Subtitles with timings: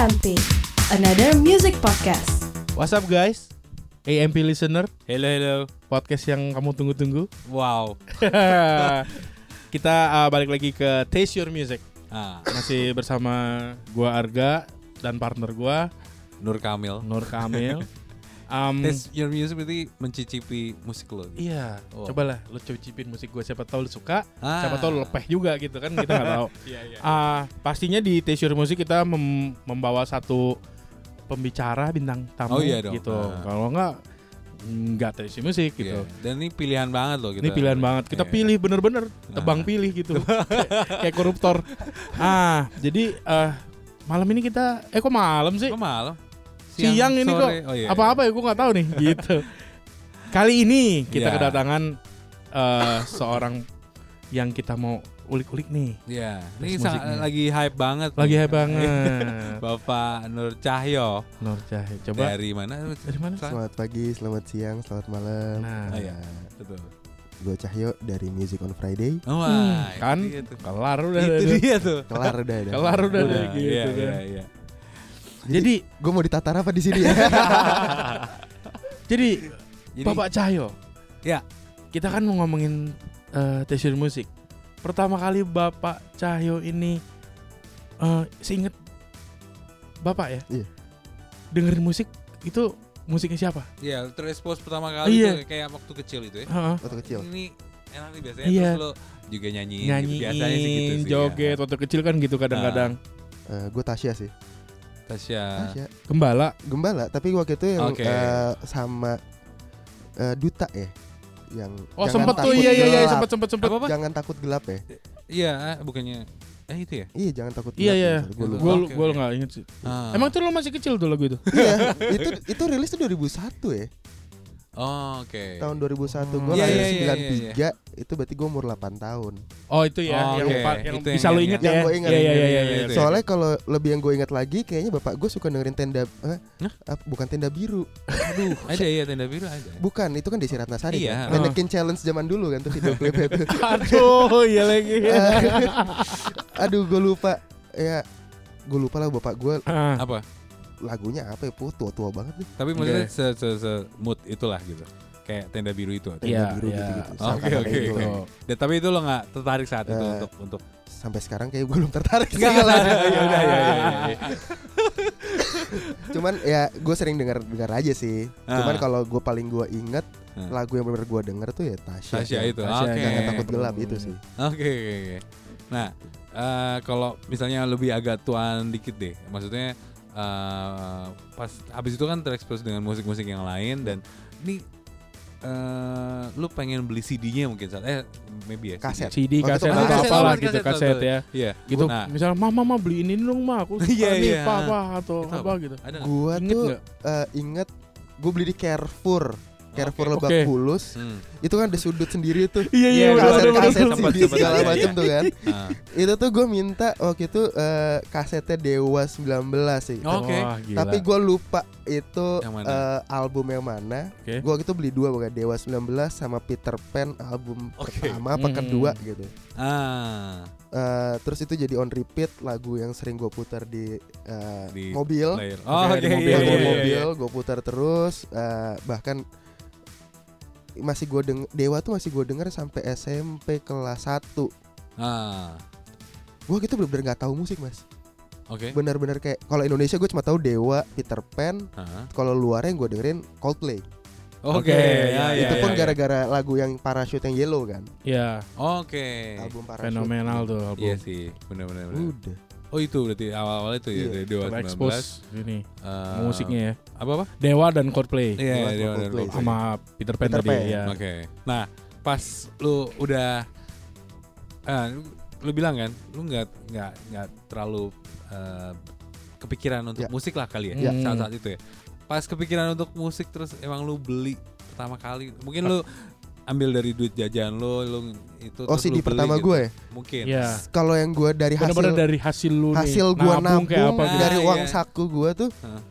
[0.00, 0.32] AMP,
[0.96, 2.48] another music podcast.
[2.72, 3.52] What's up guys?
[4.08, 5.56] AMP listener, Hello hello.
[5.92, 7.28] podcast yang kamu tunggu-tunggu.
[7.52, 8.00] Wow.
[9.76, 11.84] Kita uh, balik lagi ke Taste Your Music.
[12.08, 13.60] Ah, Masih bersama
[13.92, 14.64] gua Arga
[15.04, 15.92] dan partner gua
[16.40, 17.04] Nur Kamil.
[17.04, 17.84] Nur Kamil.
[18.50, 21.22] Um, Taste your music berarti mencicipi musik lo.
[21.28, 21.46] gitu.
[21.46, 22.02] Iya, Oh.
[22.02, 24.60] cobalah lu cicipin musik gue siapa tahu lu suka, Ah.
[24.60, 26.46] siapa tahu lu lepeh juga gitu kan kita nggak tahu.
[26.66, 26.98] Iya iya.
[26.98, 30.58] Ah, pastinya di Taste Your Music kita mem- membawa satu
[31.24, 32.90] pembicara bintang tamu Oh iya dong.
[32.92, 33.14] gitu.
[33.14, 33.38] Ah.
[33.40, 33.92] Kalau nggak
[34.60, 36.02] nggak Taste Your Music gitu.
[36.02, 36.18] Iya.
[36.20, 37.40] Dan ini pilihan banget loh kita.
[37.40, 38.04] Ini pilihan banget.
[38.08, 38.32] Kita Iya.
[38.32, 39.64] pilih bener-bener tebang Ah.
[39.64, 40.14] pilih gitu.
[40.50, 40.68] kayak,
[41.00, 41.62] kayak koruptor.
[42.14, 43.50] Ah, jadi eh
[44.04, 45.70] malam ini kita eh kok malam sih?
[45.70, 46.18] Oh, malam.
[46.72, 47.58] Siang, ini kok sore.
[47.62, 47.88] Oh, iya.
[47.88, 49.36] Apa-apa ya gue nggak tahu nih gitu.
[50.30, 51.34] Kali ini kita Iya.
[51.36, 51.82] kedatangan
[52.50, 53.54] eh seorang
[54.30, 55.94] yang kita mau ulik-ulik nih.
[56.06, 56.42] Iya.
[56.56, 57.18] Terus Ini sangat- musiknya.
[57.20, 58.10] lagi hype banget.
[58.12, 58.40] Lagi nih.
[58.40, 58.90] hype banget.
[59.64, 61.96] Bapak Nur Cahyo Nur Cahyo.
[62.04, 62.74] Coba dari mana?
[62.96, 63.34] dari mana?
[63.34, 63.50] Selamat.
[63.52, 65.56] Selamat pagi, selamat siang, selamat malam.
[65.60, 66.16] Nah, Oh, iya.
[66.56, 66.78] Betul.
[67.40, 69.16] Gue Cahyo dari Music on Friday.
[69.24, 71.22] Oh, Hmm, wah, kan itu kelar udah.
[71.22, 72.00] Itu dia tuh.
[72.04, 72.56] Kelar udah.
[72.68, 73.94] Kelar udah gitu iya, kan.
[73.96, 74.42] iya, iya.
[75.50, 77.10] Jadi Gue mau ditatar apa di sini ya?
[79.10, 79.50] jadi
[79.90, 80.70] Jadi, Bapak Cahyo.
[81.26, 81.42] Ya.
[81.90, 82.94] Kita kan mau ngomongin
[83.34, 84.30] uh, Tasir musik.
[84.80, 87.02] Pertama kali Bapak Cahyo ini
[88.00, 88.72] eh seinget
[90.00, 90.40] Bapak ya?
[90.48, 90.66] Iya.
[91.50, 92.06] Dengerin musik
[92.46, 92.72] itu
[93.04, 93.66] musiknya siapa?
[93.82, 95.42] Iya, terexpose pertama kali Iya.
[95.42, 96.46] tuh kayak waktu kecil itu ya.
[96.48, 96.74] Heeh.
[96.80, 97.18] Waktu kecil.
[97.26, 97.44] Ini
[97.90, 98.70] enak nih biasanya Iya.
[98.72, 98.90] terus lo
[99.30, 99.90] juga nyanyiin, gitu.
[99.90, 101.08] Nyanyiin, biasanya sih gitu sih.
[101.10, 102.92] joget waktu kecil kan gitu kadang-kadang.
[103.50, 104.30] gue Tasya sih.
[105.10, 105.16] Ya.
[105.18, 105.44] Tasya.
[105.66, 105.84] Tasya.
[106.06, 106.48] Gembala.
[106.62, 108.06] Gembala, tapi waktu itu yang Oke.
[108.06, 109.18] eh, sama
[110.14, 110.86] eh, duta ya.
[111.50, 113.12] Yang Oh sempet tuh iya iya iya gelap.
[113.18, 113.66] sempet sempet sempet.
[113.66, 113.86] Apa, apa?
[113.90, 114.78] Jangan takut gelap ya.
[115.26, 116.22] Iya, bukannya
[116.70, 117.06] eh itu ya?
[117.10, 117.82] Iya, jangan takut gelap.
[117.82, 118.14] Iya iya.
[118.30, 119.14] Gue Gua Gue gue oke.
[119.18, 119.64] nggak inget sih.
[119.82, 120.14] Ah.
[120.14, 121.38] Emang tuh lo masih kecil tuh lagu itu?
[121.50, 123.10] Iya, itu itu rilis tuh 2001
[123.74, 123.86] ya.
[124.70, 125.58] Oh, oke.
[125.58, 129.34] Tahun 2001 gue Iya, lahir iya, iya, 93, itu berarti gue umur 8 tahun.
[129.66, 131.82] Oh itu ya Oh, yang, pa- yang Itu yang- bisa lo yang- inget yang ya.
[131.82, 132.10] gua inget.
[132.10, 132.60] Iya iya iya iya.
[132.62, 132.86] Itu iya.
[132.86, 132.94] ya.
[132.94, 136.38] Soalnya kalau lebih yang gue ingat lagi, kayaknya bapak gue suka dengerin tenda, eh,
[136.86, 137.82] ap- bukan tenda biru.
[138.06, 139.70] Aduh, Ada ya tenda biru ada.
[139.76, 141.26] bukan itu kan Desi Ratnasari Iya.
[141.26, 141.28] kan.
[141.34, 143.46] Mannequin Challenge zaman dulu kan tuh video klipnya tuh.
[143.50, 144.96] Aduh iya lagi.
[146.62, 147.42] Aduh, gue lupa.
[147.70, 148.06] Ya,
[148.64, 150.22] gue lupa lah bapak gue Ah, Apa?
[150.80, 151.52] Lagunya apa ya?
[151.52, 152.46] Puh, tua-tua banget nih.
[152.54, 154.82] Tapi maksudnya se, se, se mood itulah gitu.
[155.20, 156.10] Kayak tenda biru itu.
[156.12, 156.78] Tenda Iya, biru iya.
[156.80, 157.12] gitu-gitu.
[157.12, 157.92] Oke, Sama kayak oke, itu.
[157.92, 158.04] oke.
[158.44, 161.76] Dan tapi itu lo nggak tertarik saat itu Eh, untuk untuk Sampai sekarang kayak gue
[161.76, 162.36] belum tertarik sih.
[162.36, 162.76] Enggak lah.
[162.76, 163.74] Ya udah ya ya.
[164.10, 164.18] ya.
[166.10, 168.26] Cuman ya gue sering denger dengar aja sih.
[168.44, 168.78] Cuman Ah.
[168.78, 170.46] kalau gue paling gue inget Ah.
[170.52, 172.14] lagu yang bener gue denger tuh ya Tasya.
[172.20, 172.60] Tasya itu.
[172.60, 173.00] Tasya, Oke.
[173.00, 174.14] Jangan takut gelap itu sih.
[174.36, 175.18] Oke oke oke.
[175.70, 175.88] Nah,
[176.32, 179.72] eh, kalau misalnya lebih agak tuan dikit deh, maksudnya
[180.12, 181.04] eh,
[181.34, 183.98] pas habis itu kan terekspos dengan musik-musik yang lain dan
[184.42, 184.60] ini
[185.40, 188.04] eh lu pengen beli CD-nya mungkin saat eh
[188.44, 189.08] maybe ya Kaset.
[189.08, 189.72] CD itu kaset kaset.
[189.72, 191.16] atau Kaset, apalah kaset, gitu kaset, kaset ya.
[191.32, 191.50] Iya.
[191.64, 191.84] Gitu.
[191.88, 194.42] Nah, Misalnya mama mama beli ini dong mah aku suka Iya, nih iya.
[194.44, 195.76] papa atau apa gitu.
[195.80, 195.98] ada?
[196.04, 196.80] Gua tuh nggak?
[197.08, 197.68] eh, inget
[198.20, 199.32] gue beli di Carrefour.
[199.70, 200.14] Carrefour Oke.
[200.16, 200.40] Lebak Oke.
[200.44, 200.84] Bulus.
[200.94, 201.18] Hmm.
[201.40, 202.66] Itu kan ada sudut sendiri tuh.
[202.68, 204.98] Iya Iya, Kaset-kaset CD sempet, segala iya, macam iya.
[204.98, 205.24] tuh kan.
[205.48, 205.68] Ah.
[205.94, 209.24] Itu tuh gue minta waktu itu eh, kasetnya Dewa 19
[209.80, 209.98] sih.
[210.02, 210.38] Oke.
[210.70, 214.10] Tapi gue lupa itu Yang eh, album yang mana.
[214.20, 214.34] Oke.
[214.38, 218.56] Gue waktu itu beli dua bukan Dewa 19 sama Peter Pan album pertama apa Hmm.
[218.56, 219.24] kedua gitu.
[219.54, 220.44] Ah.
[220.70, 225.26] Eh, terus itu jadi on repeat lagu yang sering gue putar di, eh, Di mobil.
[225.34, 225.58] Player.
[225.64, 226.08] Oh, di oke.
[226.08, 227.18] mobil, iya, iya, iya, mobil iya.
[227.18, 229.26] gue putar terus eh, bahkan
[230.80, 234.48] masih gue deng Dewa tuh masih gue denger sampai SMP kelas 1
[234.96, 235.56] Ah.
[236.42, 237.86] gue gitu bener-bener nggak tahu musik mas
[238.46, 238.70] Oke.
[238.70, 242.04] bener-bener kayak kalau Indonesia gue cuma tahu Dewa Peter Pan Ah.
[242.10, 243.78] kalau luarnya gue dengerin Coldplay
[244.40, 244.72] Oke.
[244.72, 245.76] Oke, ya, iya, itu ya, pun ya.
[245.76, 249.36] gara-gara lagu yang Parachute yang Yellow kan Iya, Oke.
[249.36, 250.80] album Parachute fenomenal tuh album.
[250.80, 251.92] Iya sih, benar-benar.
[251.92, 252.08] benar.
[252.08, 252.36] udah
[252.70, 254.06] Oh itu berarti awal-awal itu ya Iya.
[254.08, 254.50] dari Dewa 19.
[254.52, 255.04] Terekspos
[255.34, 256.74] ini eh, musiknya ya.
[256.96, 257.24] Apa apa?
[257.36, 259.10] Dewa dan Coldplay Iya, Dewa Dewa sama dan Coldplay.
[259.26, 259.26] Coldplay.
[259.34, 259.54] sama
[259.96, 260.62] Peter Pan Peter tadi Pan.
[260.66, 260.82] ya.
[260.86, 261.12] Oke.
[261.42, 261.62] Nah,
[262.00, 262.22] pas
[262.56, 263.30] lu udah
[264.64, 264.86] ah,
[265.40, 267.84] lu- bilang kan, lu nggak nggak nggak terlalu
[268.28, 268.72] eh,
[269.36, 270.08] kepikiran untuk Ya.
[270.08, 270.92] musik lah kali ya Ya.
[271.02, 271.58] saat-saat itu ya.
[272.06, 275.78] Pas kepikiran untuk musik terus emang lu beli pertama kali, mungkin lu
[276.42, 277.98] ambil dari duit jajan lu, lu
[278.38, 279.46] itu oh CD pertama gitu.
[279.46, 280.24] gue ya Mungkin.
[280.26, 280.46] Iya.
[280.68, 282.78] kalau yang gue dari hasil Bener-bener dari hasil lu nih.
[282.78, 284.16] hasil gue nabung, kayak apa gitu.
[284.18, 284.68] dari Ah, uang iya.
[284.68, 285.82] saku gue tuh Hah.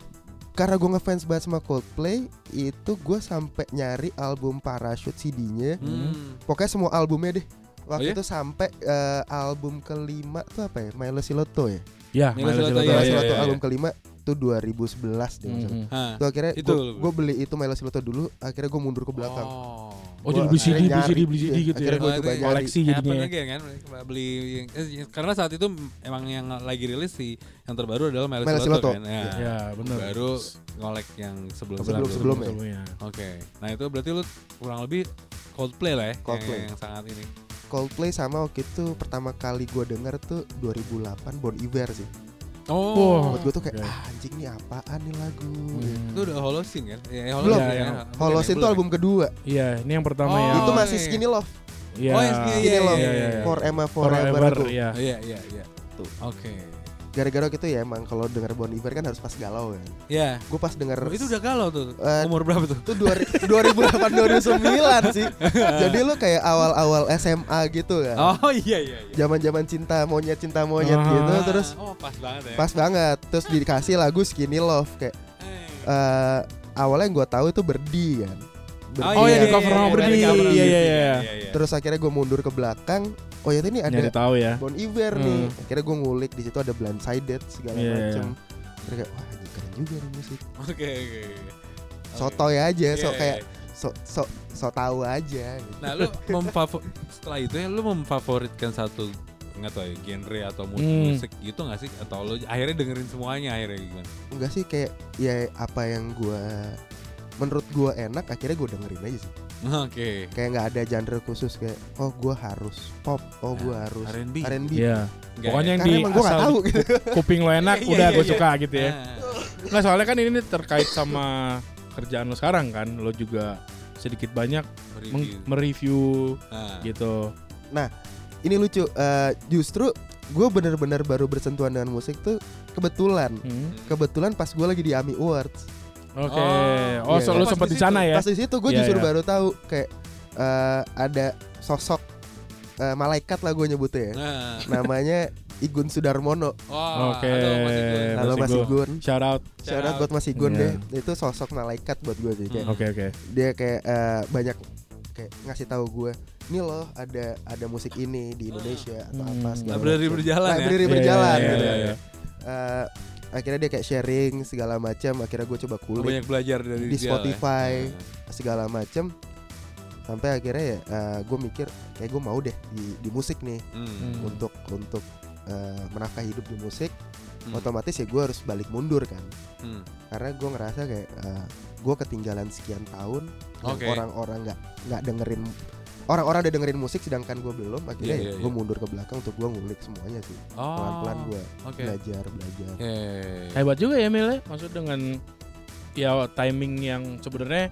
[0.52, 2.18] karena gue ngefans banget sama Coldplay
[2.50, 6.36] itu gue sampai nyari album Parachute CD-nya Hmm.
[6.44, 7.46] pokoknya semua albumnya deh
[7.86, 8.14] waktu Oh iya?
[8.14, 11.80] itu sampai eh, album kelima tuh apa ya Milo Siloto ya
[12.10, 13.40] Ya, Milo Siloto, Siloto, iya, iya, Siloto iya.
[13.40, 13.90] album kelima
[14.30, 15.82] itu 2011 deh maksudnya.
[15.82, 15.86] Mhm.
[15.90, 16.12] Hah.
[16.16, 19.50] Itu akhirnya Itu gue beli itu Milo Siloto dulu, akhirnya gue mundur ke belakang.
[19.50, 19.90] Oh.
[20.20, 21.88] Oh, jadi beli CD, akhirnya beli CD, beli CD iya, gitu ya.
[21.88, 23.24] akhirnya gua Wah, coba koleksi jadinya.
[23.24, 23.62] again kan
[24.04, 25.66] beli yang- eh, karena saat itu
[26.04, 29.24] emang yang lagi rilis si yang terbaru adalah Milo Milo Siloto kan ya.
[29.40, 29.98] Ya, benar.
[30.12, 30.36] baru
[30.76, 32.04] ngolek yang sebelum ya.
[32.12, 32.84] sebelumnya.
[33.00, 34.24] Oke, nah itu berarti lu
[34.60, 35.08] kurang lebih
[35.56, 36.60] Coldplay lah ya, yang- Coldplay.
[36.68, 37.26] Yang, sangat ini.
[37.70, 42.08] Coldplay sama waktu itu pertama kali gue denger tuh 2008 Bon Iver sih.
[42.70, 43.22] Oh, Wah.
[43.34, 45.50] Buat gue tuh kayak ah, anjing nih apaan nih lagu.
[45.50, 46.10] Hmm.
[46.10, 47.00] itu udah Holocene kan?
[47.10, 47.58] Ya, Belum.
[47.58, 47.90] ya, Ya, ya.
[48.14, 48.70] Tuh ya?
[48.70, 49.26] album kedua.
[49.42, 50.54] Iya, ini yang pertama Oh, ya.
[50.62, 50.98] itu masih.
[51.02, 51.50] Skinny Love.
[51.98, 52.14] Iya.
[52.14, 53.00] Oh, yang Skinny, Skinny Love.
[53.02, 53.42] iya.
[53.42, 54.68] For Emma Forever, Forever, tuh.
[54.70, 54.90] iya.
[54.94, 55.64] Iya, iya, iya.
[55.98, 56.08] Tuh.
[56.24, 56.54] Oke.
[57.10, 59.82] Gara-gara gitu ya emang kalau denger Bon Iver kan harus pas galau kan.
[60.06, 60.38] Ya.
[60.46, 61.98] Gue pas denger Oh, itu udah galau tuh.
[61.98, 62.78] Eh, Umur berapa tuh?
[62.78, 62.94] itu
[63.46, 65.26] 2008 2009 sih.
[65.82, 68.18] Jadi lu kayak awal-awal SMA gitu kan.
[68.38, 69.16] Oh iya iya iya.
[69.16, 71.08] Zaman-zaman cinta monyet cinta monyet Ah.
[71.08, 72.56] gitu terus oh pas banget ya.
[72.56, 75.90] pas banget terus dikasih lagu Skinny Love kayak Eh.
[75.90, 76.40] eh
[76.76, 78.38] awalnya yang gue tahu itu Berdi kan.
[78.90, 80.12] Berdi Oh, iya, yang- di cover sama yang Berdi.
[80.12, 80.50] Iya, gitu.
[80.50, 81.14] iya, iya.
[81.50, 83.04] Terus akhirnya gue mundur ke belakang.
[83.40, 84.54] Oh ya ini ada Nyari tahu ya.
[84.56, 85.24] Bon Iver Hmm.
[85.24, 85.42] nih.
[85.60, 88.26] Akhirnya gue ngulik di situ ada Blindsided segala Iya, iya, macem.
[88.80, 90.40] Terus kayak wah ini keren juga nih musik.
[90.58, 90.90] Oke oke.
[90.90, 91.22] oke.
[92.12, 93.46] Sotoy aja, Iya, so iya, kayak iya.
[93.72, 95.46] so so so tahu aja.
[95.56, 95.78] Gitu.
[95.80, 99.08] Nah lu memfavor setelah itu ya lu memfavoritkan satu
[99.56, 101.06] nggak tahu ya genre atau musik, Hmm.
[101.10, 104.10] musik gitu nggak sih atau lu akhirnya dengerin semuanya akhirnya gimana?
[104.30, 106.44] Enggak sih kayak ya apa yang gue
[107.40, 109.32] menurut gue enak akhirnya gue dengerin aja sih.
[109.66, 110.10] Oke.
[110.30, 114.38] Kayak nggak ada genre khusus kayak oh gue harus pop, oh gue Nah, harus R&B.
[114.42, 114.72] R&B.
[114.74, 115.08] Iya.
[115.36, 115.72] Nggak Pokoknya ya?
[115.72, 116.80] yang Karena di nggak asal tahu gitu.
[117.14, 118.30] kuping lo enak, Iya, udah gue iya.
[118.30, 118.92] suka gitu ya.
[118.92, 119.16] Nah,
[119.62, 121.26] Nggak soalnya kan ini terkait sama
[121.92, 123.60] kerjaan lo sekarang kan, lo juga
[123.96, 124.64] sedikit banyak
[124.98, 125.12] review.
[125.12, 126.00] meng- mereview
[126.48, 127.32] Nah, gitu.
[128.40, 128.88] Ini lucu.
[128.88, 129.92] eh, justru
[130.30, 132.40] gue bener-bener baru bersentuhan dengan musik tuh
[132.72, 133.36] kebetulan.
[133.36, 133.76] Hmm.
[133.86, 135.68] Kebetulan pas gue lagi di AMI Awards.
[136.12, 136.42] Oke.
[137.04, 138.18] Oh, Oh, iya, so sempat di sana ya?
[138.18, 139.06] Pas di situ gue Iya, justru iya.
[139.06, 139.90] baru tahu kayak
[140.36, 141.26] eh, ada
[141.60, 142.02] sosok
[142.78, 144.14] eh, malaikat lah gue nyebutnya ya.
[144.16, 144.58] Nah.
[144.72, 145.20] Namanya
[145.60, 146.56] Igun Sudarmono.
[146.66, 147.28] Wah, Oke.
[147.28, 148.00] halo, Mas Igun.
[148.00, 148.90] Eh, Halo Mas Igun.
[149.00, 149.42] Shout out.
[149.60, 149.98] Shout out out.
[150.00, 150.62] buat Mas Igun Iya.
[150.80, 150.98] deh.
[150.98, 152.74] Itu sosok malaikat buat gue sih kayak Hmm.
[152.74, 153.08] Oke oke.
[153.30, 154.56] dia kayak eh, banyak
[155.12, 156.12] kayak ngasih tahu gue
[156.50, 159.36] nih loh ada ada musik ini di Indonesia atau Hmm.
[159.38, 160.56] apa segala Library berjalan ya.
[160.58, 161.60] Library Iya, berjalan iya, gitu.
[161.62, 161.94] iya, iya.
[162.42, 162.86] Eh,
[163.30, 167.00] akhirnya dia kayak sharing segala macam akhirnya gue coba kulik banyak belajar dari Di dia
[167.00, 167.10] ya.
[167.12, 167.72] Spotify.
[167.86, 168.32] Nah.
[168.32, 169.06] segala macam
[170.02, 170.80] sampai akhirnya ya
[171.22, 174.26] gue mikir kayak gue mau deh di di musik nih Hmm.
[174.26, 175.04] Untuk untuk
[175.46, 176.90] eh, menafkahi hidup di musik
[177.40, 177.56] Hmm.
[177.56, 179.22] otomatis ya gue harus balik mundur kan
[179.60, 179.82] Hmm.
[180.10, 181.10] karena gue ngerasa kayak
[181.80, 183.32] gue ketinggalan sekian tahun
[183.62, 183.88] Oke.
[183.88, 185.44] orang-orang nggak nggak dengerin
[186.10, 188.58] orang-orang udah dengerin musik sedangkan gue belum akhirnya Iya, ya iya, gue iya.
[188.58, 190.74] mundur ke belakang untuk gue ngulik semuanya sih Oh.
[190.76, 191.82] pelan-pelan gue Oke.
[191.86, 192.94] belajar belajar Oke.
[193.54, 194.38] Hebat juga ya Mil ya.
[194.44, 195.00] Maksud dengan
[195.94, 197.70] ya timing yang sebenarnya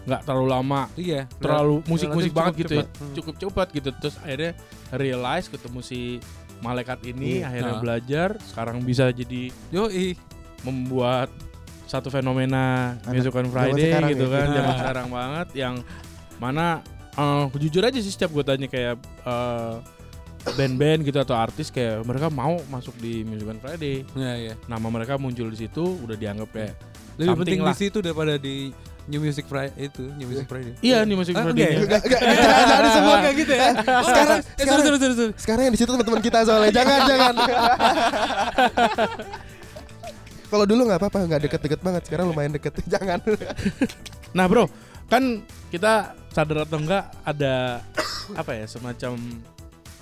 [0.00, 1.28] nggak terlalu lama, Iya.
[1.36, 2.84] terlalu musik-musik relatif banget gitu ya.
[2.86, 3.14] Hmm.
[3.18, 3.88] Cukup cepat gitu.
[3.92, 4.52] Terus akhirnya
[4.94, 6.00] realize ketemu si
[6.60, 7.48] malaikat ini, Iya.
[7.50, 7.82] akhirnya Nah.
[7.82, 10.16] belajar, sekarang bisa jadi Yoi.
[10.62, 11.28] membuat
[11.84, 14.30] satu fenomena Anak Music on Friday gitu ya.
[14.30, 14.54] kan, Nah.
[14.54, 15.74] zaman sekarang banget yang
[16.38, 16.80] mana
[17.12, 19.74] eh, jujur aja sih setiap gue tanya kayak eh,
[20.50, 24.08] band-band gitu atau artis kayak mereka mau masuk di Music on Friday.
[24.10, 24.54] Iya, iya.
[24.64, 26.74] Nama mereka muncul di situ udah dianggap kayak
[27.16, 27.70] Lebih penting lah.
[27.70, 28.72] di situ daripada di
[29.04, 30.72] New Music Friday itu, New Music Friday.
[30.80, 31.60] iya nih Music Ah, Friday.
[31.60, 31.80] enggak ya?
[31.82, 35.32] Nggak- nggak- jangan jangan disebut kayak gitu ya Sekarang, sekarang eh, sorry, sorry, sorry, sorry.
[35.36, 37.34] sekarang yang di situ teman-teman kita soalnya jangan jangan
[40.50, 43.18] kalau dulu nggak apa-apa nggak deket-deket banget sekarang lumayan deket jangan
[44.30, 44.70] Nah bro,
[45.06, 47.82] kan kita sadar atau enggak ada
[48.40, 49.18] apa ya semacam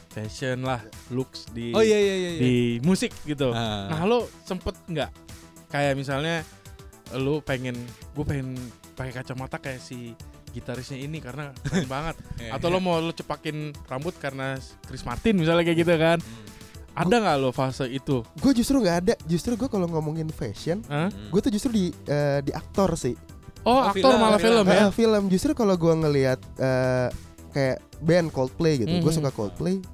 [0.09, 0.81] fashion lah,
[1.13, 2.31] looks di Oh iya iya iya.
[2.35, 2.41] iya.
[2.41, 3.53] di musik gitu.
[3.53, 3.93] Ah.
[3.93, 5.11] Nah lo sempet nggak
[5.69, 6.43] kayak misalnya
[7.17, 7.77] lo pengen
[8.17, 8.57] gue pengen
[8.97, 10.13] pakai kacamata kayak si
[10.51, 12.17] gitarisnya ini karena keren banget.
[12.41, 14.57] Eh, Atau lo mau lo cepakin rambut karena
[14.89, 16.19] Chris Martin misalnya kayak gitu kan?
[16.19, 16.47] Hmm.
[16.99, 18.27] Ada nggak lo fase itu?
[18.27, 20.83] gue justru nggak ada justru gue kalau ngomongin fashion?
[20.89, 21.13] Hmm.
[21.31, 23.15] gue tuh justru di eh, di aktor sih
[23.69, 24.65] Oh, Oh, aktor film, malah film.
[24.65, 24.89] film, ya?
[24.91, 27.09] Film justru kalau gue ngelihat eh,
[27.51, 29.19] kayak band Coldplay gitu gue Mhm.
[29.19, 29.85] suka Coldplay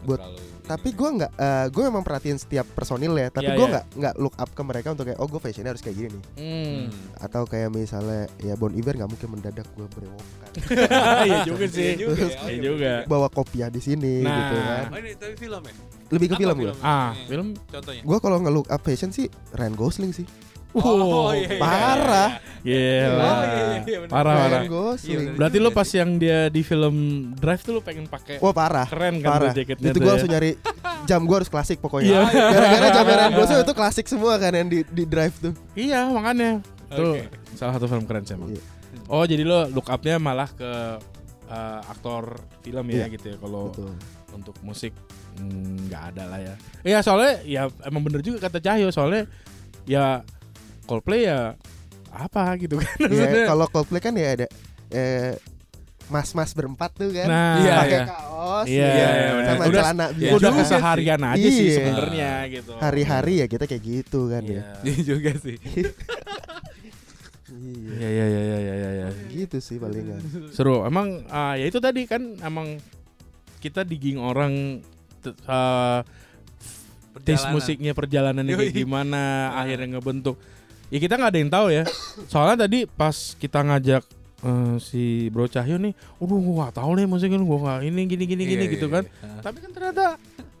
[0.00, 0.56] buat- Terlalu ini.
[0.64, 1.32] tapi gue nggak
[1.68, 3.72] gue memang perhatiin setiap personil ya tapi Iya, gue iya.
[3.72, 6.22] nggak nggak look up ke mereka untuk kayak oh gue fashionnya harus kayak gini nih
[6.36, 6.82] Hmm.
[7.18, 10.50] atau kayak misalnya ya Bon Iver nggak mungkin mendadak gue berewokan
[11.26, 11.82] Iya juga sih.
[11.84, 12.92] Iya juga ya, Iya oke, juga.
[13.04, 14.32] bawa kopiah di sini Nah.
[14.36, 15.74] gitu kan Oh ini tapi film ya?
[16.08, 16.86] lebih ke Apa film gue filmnya?
[16.86, 17.26] Ah, Iya.
[17.26, 17.48] film.
[17.66, 18.02] Contohnya.
[18.04, 20.26] gue kalau nge-look up fashion sih Ryan Gosling sih
[20.80, 22.30] Oh, iya, iya, parah.
[22.60, 23.06] Iya.
[23.08, 24.10] Oh, iya, iya, iya, bener.
[24.10, 24.60] Parah, parah.
[24.60, 26.94] Ryan Gosling Iya, Berarti juga lo pas yang dia di film
[27.32, 30.12] Drive tuh lo pengen pakai wah parah keren kan parah jaketnya itu tuh gue ya?
[30.12, 30.50] langsung nyari
[31.04, 31.84] jam gua harus klasik Iya.
[31.84, 32.18] pokoknya.
[32.28, 35.54] Gara-gara jam Randoso itu klasik semua kan yang di, di drive tuh.
[35.72, 37.28] Iya makanya Tuh Oke.
[37.54, 38.50] salah satu film keren sih emang.
[38.50, 38.62] Iya.
[39.06, 40.70] Oh jadi lo look up-nya malah ke
[41.46, 43.06] eh, aktor film ya Iya.
[43.12, 43.36] gitu ya.
[43.38, 43.72] Kalau
[44.28, 44.92] untuk musik
[45.36, 46.54] mm, nggak ada lah ya.
[46.82, 49.24] Iya soalnya ya emang bener juga kata Cahyo soalnya
[49.84, 50.20] ya
[50.88, 51.52] Coldplay ya
[52.08, 52.96] apa gitu kan.
[52.98, 54.46] Iya, Maksudnya, kalau Coldplay kan ya ada
[54.88, 55.36] eh,
[56.08, 57.28] mas-mas berempat tuh kan.
[57.28, 58.04] Nah, Iya, pakai iya.
[58.08, 59.44] kaos Iya, ya, iya, benar.
[59.46, 60.34] sama Udah- celana Iya, biru.
[60.34, 61.74] udah juga keseharian aja sih Iya.
[61.76, 62.72] sebenarnya gitu.
[62.74, 64.56] Hari-hari ya kita kayak gitu kan Iya.
[64.56, 64.62] ya.
[64.82, 65.56] Iya juga sih.
[65.60, 65.90] Iya.
[67.48, 69.08] Iya iya iya iya iya iya.
[69.30, 70.20] Gitu sih palingan.
[70.48, 70.84] Seru.
[70.84, 72.76] Emang ah, ya itu tadi kan emang
[73.58, 74.80] kita digging orang
[75.44, 76.04] ah,
[77.18, 77.52] taste Perjalanan.
[77.52, 79.22] musiknya perjalanannya kayak gimana
[79.54, 80.36] akhirnya ngebentuk.
[80.88, 81.84] Ya kita nggak ada yang tahu ya.
[82.26, 84.02] Soalnya tadi pas kita ngajak
[84.38, 88.24] eh, si Bro Cahyo nih, "Waduh, gua gak tahu nih musiknya gua gak ini gini
[88.24, 89.40] gini gini Iya, gitu iya, kan." iya.
[89.42, 90.04] Tapi kan ternyata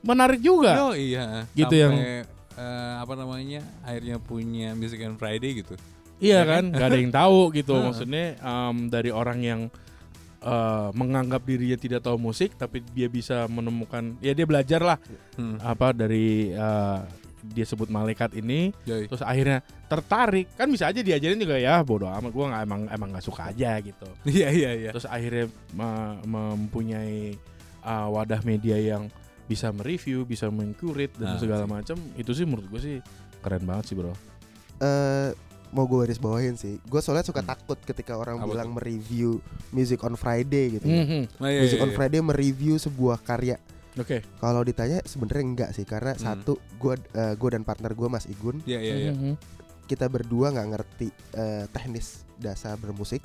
[0.00, 0.72] menarik juga.
[0.82, 1.46] Oh iya.
[1.52, 1.96] Gitu Sampai, yang-
[2.58, 3.60] eh, apa namanya?
[3.80, 5.78] Akhirnya punya Music and Friday gitu.
[6.18, 6.74] Iya Ya kan, kan?
[6.74, 7.74] nggak ada yang tahu gitu.
[7.78, 9.60] Maksudnya em, dari orang yang
[10.38, 14.98] eh, menganggap dirinya tidak tahu musik, tapi dia bisa menemukan, ya dia belajar lah
[15.34, 15.58] Hmm.
[15.58, 16.54] apa dari
[17.40, 19.06] dia sebut malaikat ini, Yoi.
[19.06, 20.50] terus akhirnya tertarik.
[20.54, 22.30] Kan bisa aja diajarin juga ya, bodoh amat.
[22.30, 24.08] Gua nggak emang emang nggak suka aja gitu.
[24.24, 24.90] Iya iya iya.
[24.90, 27.34] Terus akhirnya me- mempunyai
[27.80, 29.06] eh, wadah media yang
[29.44, 31.96] bisa mereview, bisa mengkurit dan Nah, segala macam.
[32.14, 32.96] Itu sih menurut gue sih
[33.38, 34.12] keren banget sih bro.
[34.78, 35.30] eh
[35.68, 36.80] mau gue garis bawahin sih.
[36.82, 37.50] Gue soalnya suka Hmm.
[37.50, 39.36] takut ketika orang Apa bilang mereview
[39.68, 40.84] Music on Friday gitu.
[40.84, 41.02] ya.
[41.02, 41.22] Mhm.
[41.36, 41.96] Oh, iya, Music iya, on iya.
[41.96, 43.56] Friday mereview sebuah karya.
[43.98, 44.22] Oke.
[44.38, 46.22] Kalau ditanya sebenarnya enggak sih karena Hmm.
[46.22, 46.94] satu gue
[47.34, 49.12] gue dan partner gue Mas Igun Iya iya iya.
[49.12, 49.34] Mhm.
[49.84, 53.24] kita berdua nggak ngerti eh, teknis dasar bermusik.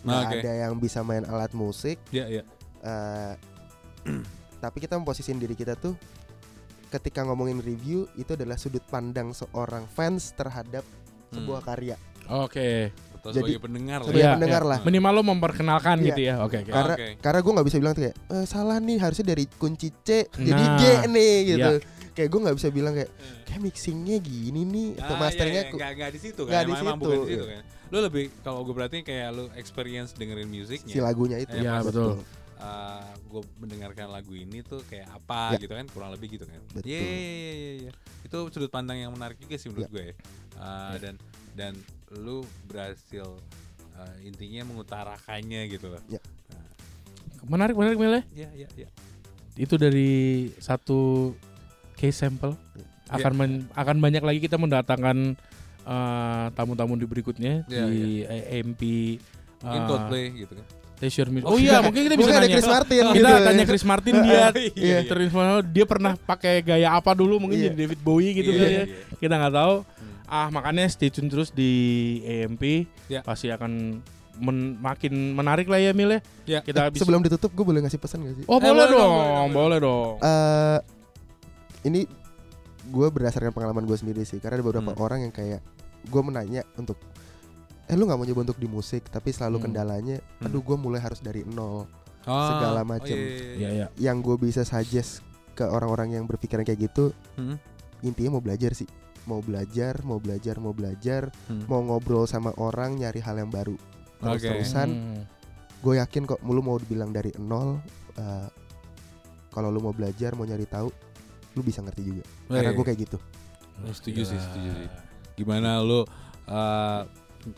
[0.00, 0.38] Nggak Nah, oke.
[0.40, 1.98] ada yang bisa main alat musik.
[2.08, 2.42] Iya iya.
[2.80, 3.34] eh,
[4.62, 5.98] tapi kita memposisiin diri kita tuh
[6.88, 10.80] ketika ngomongin review itu adalah sudut pandang seorang fans terhadap
[11.28, 11.98] sebuah karya.
[12.26, 12.88] Oke.
[13.18, 14.70] Atau Jadi, sebagai pendengar sebagai Iya, pendengar iya.
[14.70, 14.78] lah.
[14.80, 16.06] Minimal lo memperkenalkan Iya.
[16.08, 16.34] gitu ya.
[16.40, 16.70] Oke, oke.
[16.70, 17.06] Karena Oke.
[17.18, 20.76] karena gue nggak bisa bilang kayak "Eh, salah nih harusnya dari kunci C jadi Nah,
[20.76, 21.72] G nih gitu.
[21.74, 21.96] iya.
[22.14, 23.10] Kayak gue nggak bisa bilang kayak
[23.44, 25.70] kayak mixingnya gini nih atau Ah, masteringnya iya, iya.
[25.70, 28.24] ku- nggak nggak di situ kan nggak di situ, bukan di situ kan lu lebih
[28.42, 31.56] kalau gue berarti kayak lu experience dengerin musiknya si lagunya itu.
[31.56, 32.20] Iya, betul.
[33.28, 35.62] gue mendengarkan lagu ini tuh kayak apa Ya.
[35.62, 36.90] gitu kan kurang lebih gitu kan Betul.
[36.90, 37.90] Iya iya iya iya iya.
[38.24, 39.72] itu sudut pandang yang menarik juga sih Ya.
[39.72, 40.14] menurut gue ya.
[40.58, 41.14] Uh, dan
[41.58, 41.74] dan
[42.14, 43.26] lu berhasil
[43.92, 46.22] uh, intinya mengutarakannya gitu loh Ya.
[47.42, 48.20] Menarik, menarik, Mele.
[48.30, 48.88] Iya iya iya
[49.54, 51.32] Itu dari satu
[51.94, 52.54] case sample.
[53.08, 55.34] Akan men- akan banyak lagi kita mendatangkan
[55.82, 58.82] eh, tamu-tamu di berikutnya Iya, di AMP
[59.58, 60.66] mungkin eh, Coldplay gitu kan
[60.98, 61.46] Leisure Music.
[61.46, 62.50] Oh iya, mungkin kita bisa nanya.
[62.52, 63.46] Chris Martin kita gitu.
[63.46, 64.98] tanya Chris Martin dia Iya.
[65.06, 65.30] terus
[65.70, 67.64] dia pernah pakai gaya apa dulu mungkin Iya.
[67.70, 68.84] jadi David Bowie gitu Iya, kan iya, ya.
[68.84, 69.16] iya.
[69.16, 69.74] Kita nggak tahu.
[69.86, 70.07] Hmm.
[70.28, 71.72] Ah makanya stay tune terus di
[72.22, 72.84] AMP.
[73.08, 73.20] Ya.
[73.20, 74.04] Pasti akan
[74.38, 76.20] men- makin menarik lah ya Mil ya.
[76.46, 76.60] Ya.
[76.60, 78.44] Kita habis Sebelum ditutup gue boleh ngasih pesan gak sih?
[78.44, 80.12] Oh Eh, boleh boleh dong, dong, boleh dong, boleh dong.
[80.20, 80.78] eh
[81.82, 82.00] ini
[82.84, 85.00] gue berdasarkan pengalaman gue sendiri sih karena ada beberapa Hmm.
[85.00, 85.60] orang yang kayak
[86.04, 86.96] gue menanya untuk
[87.84, 89.64] eh lu nggak mau nyoba untuk di musik tapi selalu Hmm.
[89.66, 90.44] kendalanya Hmm.
[90.44, 91.88] aduh gue mulai harus dari nol
[92.20, 93.16] Oh, Segala oh, macem.
[93.16, 93.56] iya, iya, iya.
[93.56, 93.86] Iya ya.
[94.04, 97.56] yang gue bisa suggest ke orang-orang yang berpikiran kayak gitu Hmm.
[97.98, 98.84] intinya mau belajar sih
[99.28, 101.68] mau belajar mau belajar mau belajar Hmm.
[101.68, 103.76] mau ngobrol sama orang nyari hal yang baru
[104.18, 105.22] terus terusan Hmm.
[105.78, 107.78] gue yakin kok lu mau dibilang dari nol
[108.16, 108.48] eh,
[109.48, 110.88] kalau lu mau belajar mau nyari tahu
[111.52, 113.18] lu bisa ngerti juga Oh, karena iya, gue kayak gitu
[113.78, 114.88] Oh, setuju sih, setuju sih.
[115.36, 117.02] Gimana lu uh,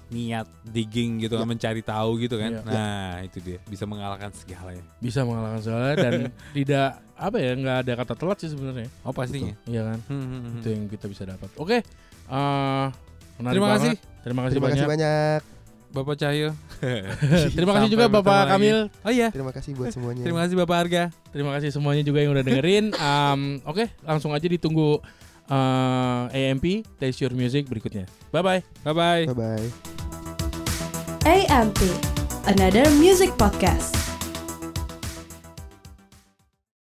[0.08, 1.44] niat digging gitu Ya.
[1.44, 2.50] mencari tahu gitu kan.
[2.52, 2.62] Iya.
[2.62, 4.84] Nah, itu dia bisa mengalahkan segalanya.
[4.98, 6.12] Bisa mengalahkan segala dan
[6.56, 8.88] tidak apa ya nggak ada kata telat sih sebenarnya.
[9.02, 9.52] Oh, pastinya.
[9.64, 9.98] Iya kan?
[10.08, 10.58] Hmm, hmm, hmm.
[10.58, 11.48] Itu yang kita bisa dapat.
[11.54, 11.78] Oke.
[12.26, 12.86] eh
[13.36, 13.80] menarik Terima banget.
[13.80, 13.94] kasih.
[14.20, 14.76] Terima kasih terima banyak.
[14.78, 15.40] kasih banyak
[15.90, 16.50] Bapak Cahyo.
[17.58, 18.50] Terima kasih juga Bapak lagi.
[18.54, 18.78] Kamil.
[19.02, 19.28] Oh iya.
[19.28, 21.04] terima kasih buat semuanya Terima kasih Bapak Arga.
[21.28, 22.94] Terima kasih semuanya juga yang udah dengerin.
[22.94, 25.02] Am, Oke, langsung aja ditunggu
[25.50, 28.06] eh, AMP Taste Your Music berikutnya.
[28.30, 28.60] Bye bye.
[28.86, 29.24] Bye bye.
[29.26, 29.68] bye bye
[31.26, 31.76] AMP,
[32.48, 34.09] another music podcast.